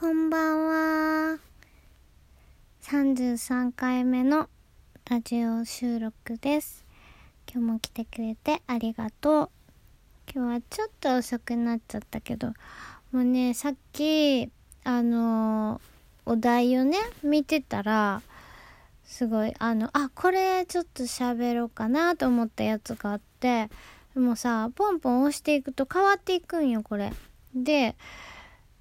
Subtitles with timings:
[0.00, 0.64] こんばん
[1.32, 1.38] は。
[2.82, 4.48] 33回目の
[5.10, 6.84] ラジオ収録です。
[7.52, 9.50] 今日も来てくれてありがとう。
[10.32, 12.46] 今日はちょっと遅くなっちゃったけど、
[13.10, 14.48] もうね、さっき、
[14.84, 15.80] あの
[16.24, 18.22] お題をね、見てたら、
[19.02, 23.68] すごい、あの、あ、これちょっと喋ろうかなと思ったやつがあって、
[24.14, 27.12] でもさ、ポンポン押していくと変わっていくんよ、これ。
[27.52, 27.96] で、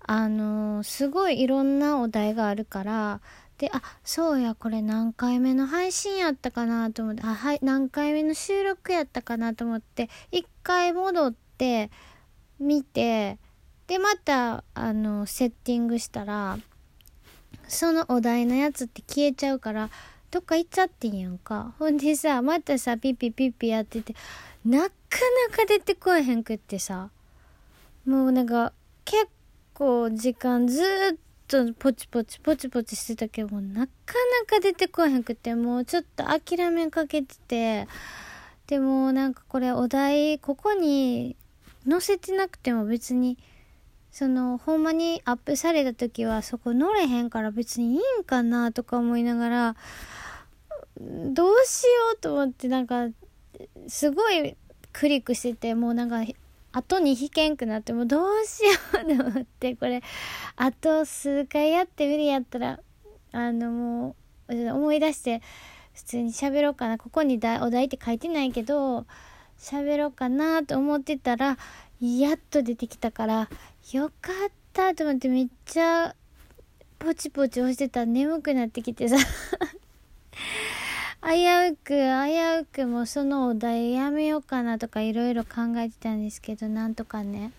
[0.08, 3.22] あのすごいいろんなお題があるから、
[3.58, 11.90] で、あ、そうや、これ何回目の配信やったかなと思って、あ、はい、何回目の収録やったかなと思って、一回戻って、
[12.60, 13.40] 見て、
[13.88, 16.60] で、また、あの、セッティングしたら、
[17.68, 19.90] そのお題のやつって消えちゃうから、
[20.30, 21.74] どっか行っちゃってんやんか。
[21.80, 24.16] ほんでさ、またさ、ピッピピッピやってて、
[24.66, 24.90] なか
[25.50, 27.10] なか出てこえへんくってさ、
[28.06, 28.74] もうなんか、
[29.06, 29.28] 結
[29.78, 30.86] 構時間ずっ
[31.48, 33.94] とポチポチポチポチしてたけど、なか
[34.42, 37.88] なか出てこへんくて、もうちょっと諦めかけてて、
[38.66, 41.36] でもなんかこれお題、ここに
[41.88, 43.38] 載せてなくても別に、
[44.12, 49.76] その、ほんまにアップされた時はそこ乗れへんから別にいいんかなとか思いながら、
[51.00, 53.10] どうしようと思ってなんか、
[53.88, 54.58] すごい
[54.92, 56.24] クリックしてて、もうなんか、
[56.78, 58.72] 後に引けんくなって、もうどうしよ
[59.04, 60.04] うと思って、これ、
[60.56, 62.80] あと数回やって無理やったら、
[63.32, 64.16] あのも
[64.48, 65.42] う、思い出して、
[65.94, 67.00] 普通に喋ろうかな。
[67.00, 69.08] ここにだお題って書いてないけど、
[69.58, 71.58] 喋ろうかなと思ってたら、
[72.00, 73.50] やっと出てきたから、
[73.92, 76.16] よかったと思ってめっちゃ、
[77.00, 79.18] ポチポチ押してたら眠くなってきてさ。
[81.30, 87.52] 危うく、危うくもうそのお題やめようかなとかいろいろ考えてたんですけど、なんとかね、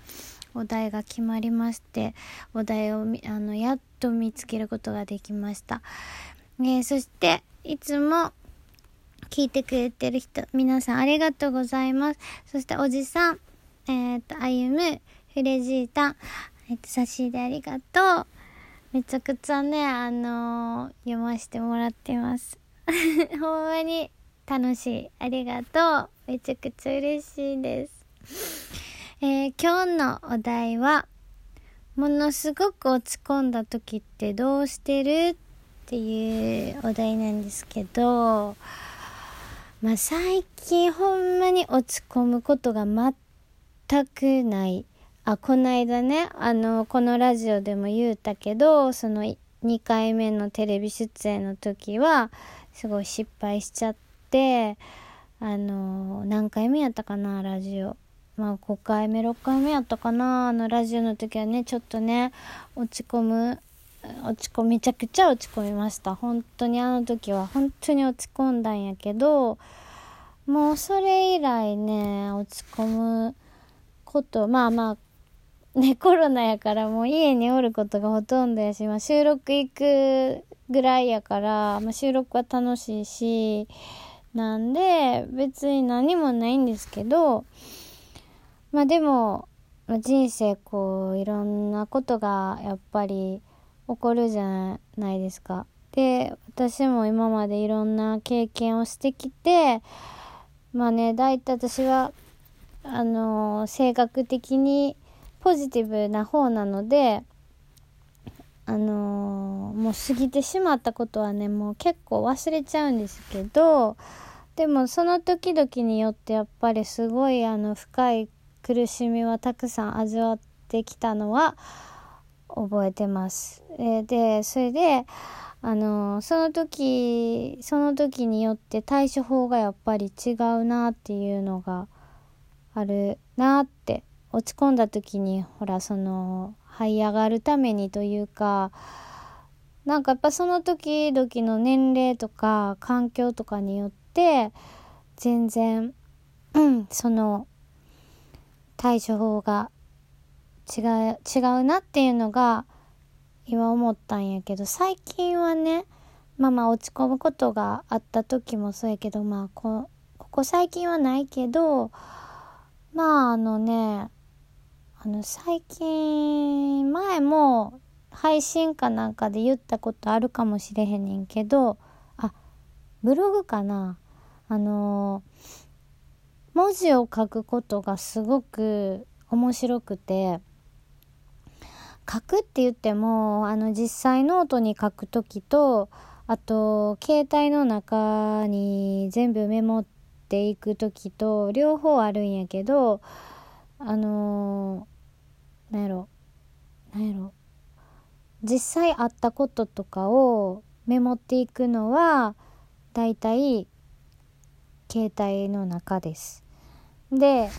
[0.54, 2.14] お題が決まりまして、
[2.54, 5.82] お題をあのやっと見つけることができました。
[6.60, 8.32] えーそして、いつも
[9.28, 12.20] 聞いてくれてる人、皆さんありがとうございます。
[12.46, 13.38] そしておじさん、
[13.86, 14.98] えっ、と、あゆむ、
[15.34, 16.16] フレジータ、
[16.70, 18.26] えっ、と、差し入れありがとう。
[18.92, 22.67] めちゃくちゃね、あのー読ませてもらってます。
[23.38, 24.10] ほんまに
[24.46, 25.10] 楽しい。
[25.18, 26.10] ありがとう。
[26.26, 28.66] めちゃくちゃ嬉しいです。
[29.20, 31.06] えー今日のお題は、
[31.96, 35.36] ものすごく落ち込んだ時ってどうしてるっ
[35.84, 38.56] ていうお題なんですけど、
[39.82, 44.86] まあ最近ほんまに落ち込むことが全くない。
[45.24, 52.30] あ、こないだね、あの、このラジオでも言うたけど、その2回目のテレビ出演の時は、
[52.78, 53.96] すごい失敗しちゃっ
[54.30, 54.78] て、
[55.40, 57.96] あの、何回目やったかな、ラジオ。
[58.36, 62.32] まあ5回目、6回目やったかな、あのラジオの時はね、ちょっとね、
[62.76, 63.60] 落ち込む、
[64.24, 66.14] 落ち込、めちゃくちゃ落ち込みました。
[66.14, 69.58] 本当にあの時は本当に落ち込んだんやけど、
[70.46, 73.34] もうそれ以来ね、落ち込む
[74.04, 74.96] こと、まあま
[75.74, 83.68] あ、ね、コロナやからもう家におることがほとんどやし、まあ収録行くぐらいやから、まあ収録は楽しいし、
[84.34, 87.44] なんで別に何もないんですけど、
[88.72, 89.48] まあでも、
[89.86, 93.42] まあ人生こういろんなことがやっぱり
[93.88, 95.66] 起こるじゃないですか。
[95.92, 99.82] で、私も今までいろんな経験をしてきて、
[100.72, 102.12] まあね、大体私は、
[102.84, 104.96] あの性格的に
[105.40, 107.22] ポジティブな方なので、
[108.68, 113.96] あのもう過ぎてしまったことはね、もう結構忘れちゃうんですけど、
[114.56, 118.28] でもその時々によってやっぱりすごいあの深い
[118.62, 121.56] 苦しみはたくさん味わってきたのは
[122.46, 123.64] 覚えてます。
[123.78, 125.06] えーで、それで、
[125.62, 131.88] あのその時、その時によって対処法がやっぱり違うなっていうのが
[132.74, 138.70] あるなって、落ち込んだ時に、ほら、その、這い上がるためにというか、
[139.84, 144.52] なんかやっぱその時々の年齢とか環境とかによって、
[145.16, 145.92] 全然、
[146.54, 147.48] うん、その、
[148.76, 149.70] 対処法が
[150.76, 152.64] 違う、違うなっていうのが、
[153.44, 155.84] 今思ったんやけど、最近はね、
[156.36, 161.90] まあまあ落ち込むことがあった時もそうやけど、まあこ、ここ最近はないけど、
[162.92, 164.10] まああのね、
[165.00, 167.80] あの最近、前も
[168.10, 171.78] 配信かなんかで言ったことあるかもしれへんねんけど、
[172.16, 172.32] あ、
[173.04, 173.96] ブログかな。
[174.48, 175.22] あの、
[176.52, 180.40] 文字を書くことがすごく面白くて、
[182.10, 185.90] 書くって言ってもあの実際ノートに書く時と
[186.26, 189.84] あと携帯の中に全部メモっ
[190.30, 193.02] ていく時と両方あるんやけど
[193.78, 196.08] あのー、なんやろ
[196.94, 197.32] なんやろ
[198.42, 202.34] 実際あったこととかをメモっていくのは
[202.92, 203.66] だいたい
[204.90, 206.44] 携帯の中です。
[207.12, 207.50] で、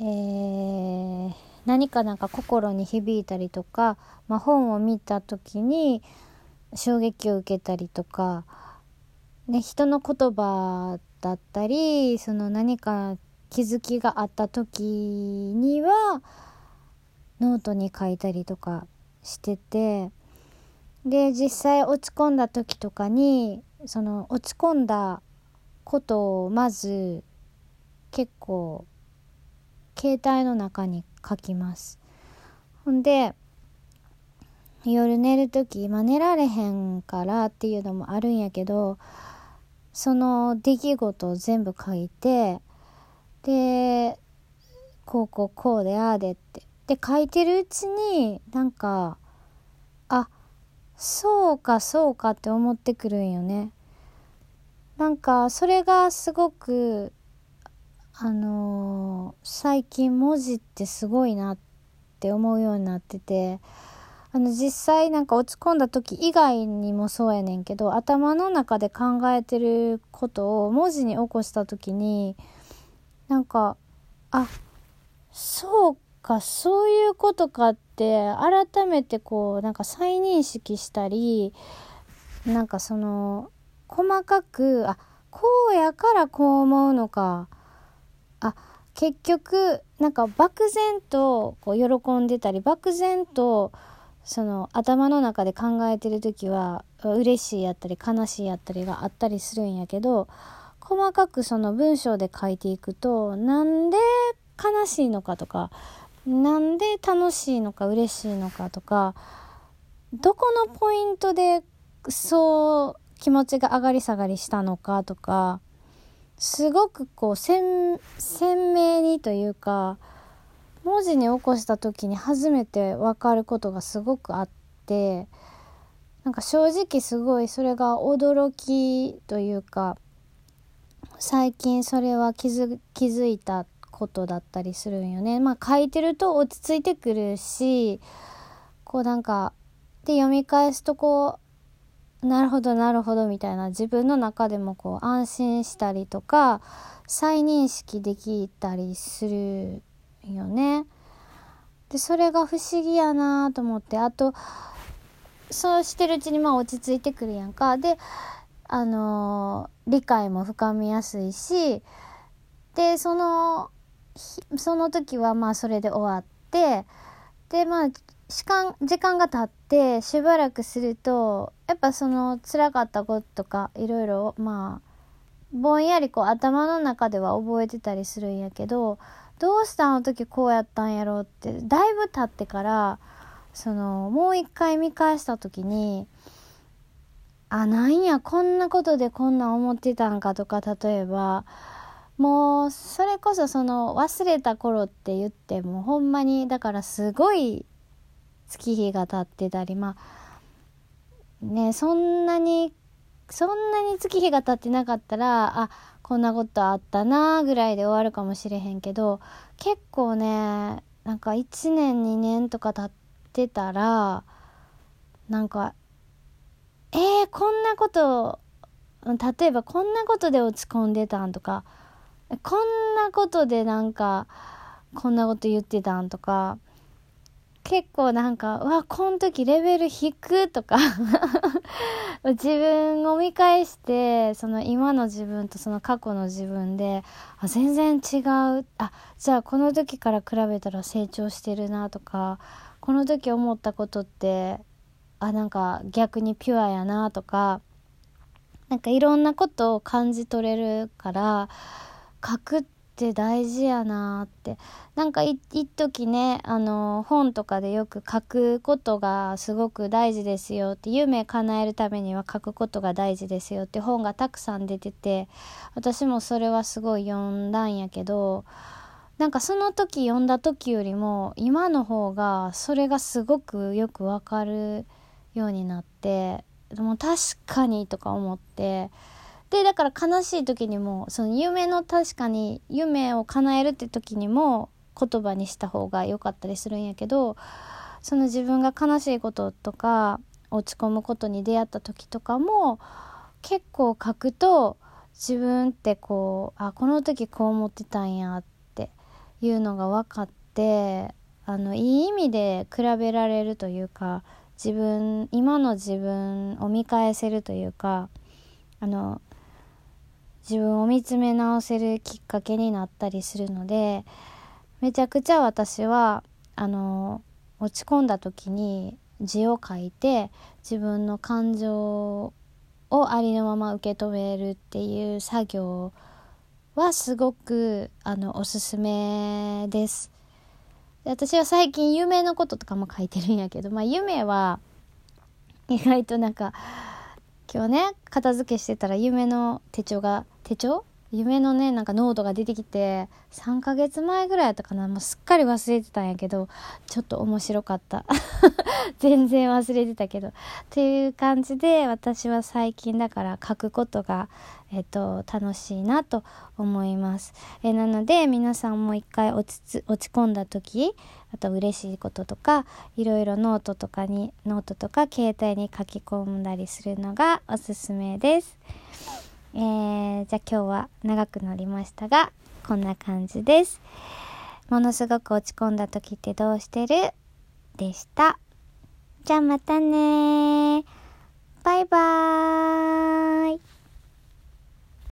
[0.00, 1.32] えー、
[1.66, 6.02] 何かなんか心に響いたりとか、まあ、本を見た時に
[6.74, 8.44] 衝撃を受けたりとか、
[9.48, 13.16] ね、人の言葉だったりその何か
[13.52, 16.22] 気づきがあった時には
[17.38, 18.86] ノートに書いたりとか
[19.22, 20.10] してて
[21.04, 25.20] で実際落ち込んだ時とかにその落ち込んだ
[25.84, 27.22] ことをまず
[28.10, 28.86] 結構
[29.98, 31.98] 携帯の中に書きます。
[32.86, 33.34] ほんで
[34.86, 38.96] 夜寝る時今寝られへんからっていうのもあるんやけど
[39.92, 42.62] その出来事を全部書いて
[43.42, 44.18] で
[45.04, 49.18] こうこうこうでああでってで書いてるうちになんか
[50.08, 50.28] あ
[50.96, 53.70] そうかそうかって思ってくるんよね。
[54.96, 57.12] なんかそれがすごく
[58.14, 61.58] あのー、最近文字ってすごいなっ
[62.20, 63.58] て思うようになってて
[64.32, 72.36] あの実際なんか落ち込んだ時以外にもそうやねんけど頭の中で考えてることを文字に起こした時に
[73.28, 73.76] なんか
[74.30, 74.48] あ
[75.30, 78.30] そうかそういうことかって
[78.74, 81.52] 改めてこうなんか再認識したり
[82.46, 83.50] なんかその
[83.88, 84.96] 細かくあ
[85.30, 85.42] こ
[85.72, 87.48] うやからこう思うのか
[88.40, 88.54] あ
[88.94, 93.72] 結局なんか漠然とこう喜んでたり漠然と
[94.24, 100.28] その頭の中で考えてる時は嬉しいやったり悲しいやったりがあったりするんやけど
[100.94, 103.96] 細かくその文章で書いていくとなんで
[104.62, 105.70] 悲しいのかとか
[106.26, 109.14] なんで楽しいのか嬉しいのかとか
[110.12, 111.62] どこのポイントで
[112.10, 115.62] そう気持ちが上がり下がりしたのかとか
[116.36, 117.98] すごくこう鮮
[118.74, 119.96] 明にというか
[120.84, 124.48] 文字に起こした時に初めて分かることがすごくあっ
[124.84, 125.26] て
[126.24, 129.96] なんか正直すごいそれが驚きというか
[131.24, 135.38] 最近それは気づ気づいたことだったりするんよね。
[135.38, 138.00] まあ書いてると落ち着いてくるし
[138.82, 139.52] こうなんか
[140.04, 141.38] で読み返すとこ
[142.22, 146.60] うなるほどなるほどみたいな自分の中でもこう安心したりとか
[147.06, 149.80] 再認識できたりする
[150.24, 150.86] よね。
[151.90, 154.34] でそれが不思議やなと思ってあと
[155.52, 157.76] そうしてるうちにまあ落ち着いてくるやんか。
[157.78, 157.96] で
[158.72, 161.82] あのー、理解も深みやすいし
[162.74, 163.70] でその
[164.56, 166.86] その時はまあそれで終わって
[167.50, 174.92] でまあ時間時間が経ってしばらくするとやっぱその辛かったこととかいろいろまあ
[175.52, 178.98] ぼんやりこう頭の中では覚えてたりするんやけど
[179.38, 182.98] どうしたあの時こうやったんやろうってだいぶ経ってから
[183.52, 186.06] そのもう一回見返した時に
[187.54, 191.44] あなんやこんなことでこんな思ってたんかとか例えば
[192.16, 197.66] もうそれこそその忘れた頃って言ってもほんまにだからすごい
[198.48, 199.96] 月日が経ってたりま
[201.42, 202.72] あねそんなに
[203.28, 209.20] そんなに月日が経ってなかったらあこんなことあったなぐらいで終わるかもしれへんけど
[209.58, 212.90] 結構ねなんか1年2年とか経っ
[213.34, 214.24] てたら
[215.28, 215.74] なんか
[216.92, 218.38] えー、こんなこと
[219.04, 221.64] 例えばこんなことで落ち込んでたんとか
[222.42, 224.26] こんなことでなんか
[224.94, 226.58] こんなこと言ってたんとか
[227.64, 230.78] 結構なんか、うわ、この時レベル低とか
[232.24, 237.04] 自分を見返して、その今の自分とその過去の自分で、
[237.38, 238.18] あ、全然違
[238.58, 238.66] う。
[238.78, 242.40] あ、じゃあこの時から比べたら成長してるなとか、
[242.80, 244.60] この時思ったことって、
[245.24, 247.60] あ、なんか逆にピュアやなとか、
[248.68, 251.48] なんかいろんなことを感じ取れるから、
[252.26, 252.64] 書くっ
[252.96, 254.58] て大事やなって。
[254.94, 265.28] なんか一時ねあの本とかでよく書くことがすごく大事ですよって夢叶えるためには書くことが大事ですよって本がたくさん出てて
[265.74, 268.44] 私もそれはすごい読んだんやけど
[269.16, 274.84] なんかその時読んだ時よりも今の方がそれがすごくよくわかる
[275.34, 278.90] ようになってでも確かにとか思って
[279.50, 287.36] でだから悲しい時にもその夢の確かに夢を叶えるって時にも言葉にした方が良かったりするんやけど
[288.00, 290.20] その自分が悲しいこととか
[290.50, 292.78] 落ち込むことに出会った時とかも
[293.42, 294.76] 結構書くと
[295.14, 298.90] 自分ってこうあこの時こう思ってたんやって
[299.40, 304.22] いうのが分かってあのいい意味で比べられるというか
[304.56, 308.08] 自分今の自分を見返せるというか
[308.80, 309.20] あの
[310.48, 314.04] 自分を見つめ直せるきっかけになったりするので
[314.80, 316.24] めちゃくちゃ私は
[316.56, 317.22] あの
[317.60, 320.30] 落ち込んだ時に字を書いて
[320.62, 322.32] 自分の感情
[322.90, 325.92] をありのまま受け止めるっていう作業
[326.74, 330.11] はすごくあのおすすめです。
[331.04, 334.60] 私は最近夢のこととかも書いてるんやけど、まあ、夢は
[335.68, 336.52] 意外となんか
[337.52, 344.88] 今日ね片付けしてたら夢の手帳が手帳夢のねなんかノートが出てきて3ヶ月前ぐらいやったかな。
[344.88, 346.48] もうすっかり忘れてたんやけど
[346.86, 348.06] ちょっと面白かった。
[348.98, 350.28] 全然忘れてたけど。
[350.28, 350.32] っ
[350.70, 354.30] ていう感じで私は最近だから書くことが
[354.72, 356.24] えっと楽しいなと
[356.56, 357.34] 思います。
[357.62, 360.94] えなので皆さんも一回落ち落ち込んだ時
[361.34, 362.64] あと嬉しいこととか
[362.96, 369.31] いろいろノートとかにノートとか携帯に書き込んだりするのがおすすめです。
[369.54, 372.32] えー、じゃあ今日は長くなりましたが、
[372.66, 373.80] こんな感じです。
[374.70, 377.12] ものすごく落ち込んだ時ってどうしてる？
[377.76, 378.38] でした。
[379.24, 380.84] じゃあまたね
[381.62, 383.60] バイバーイ。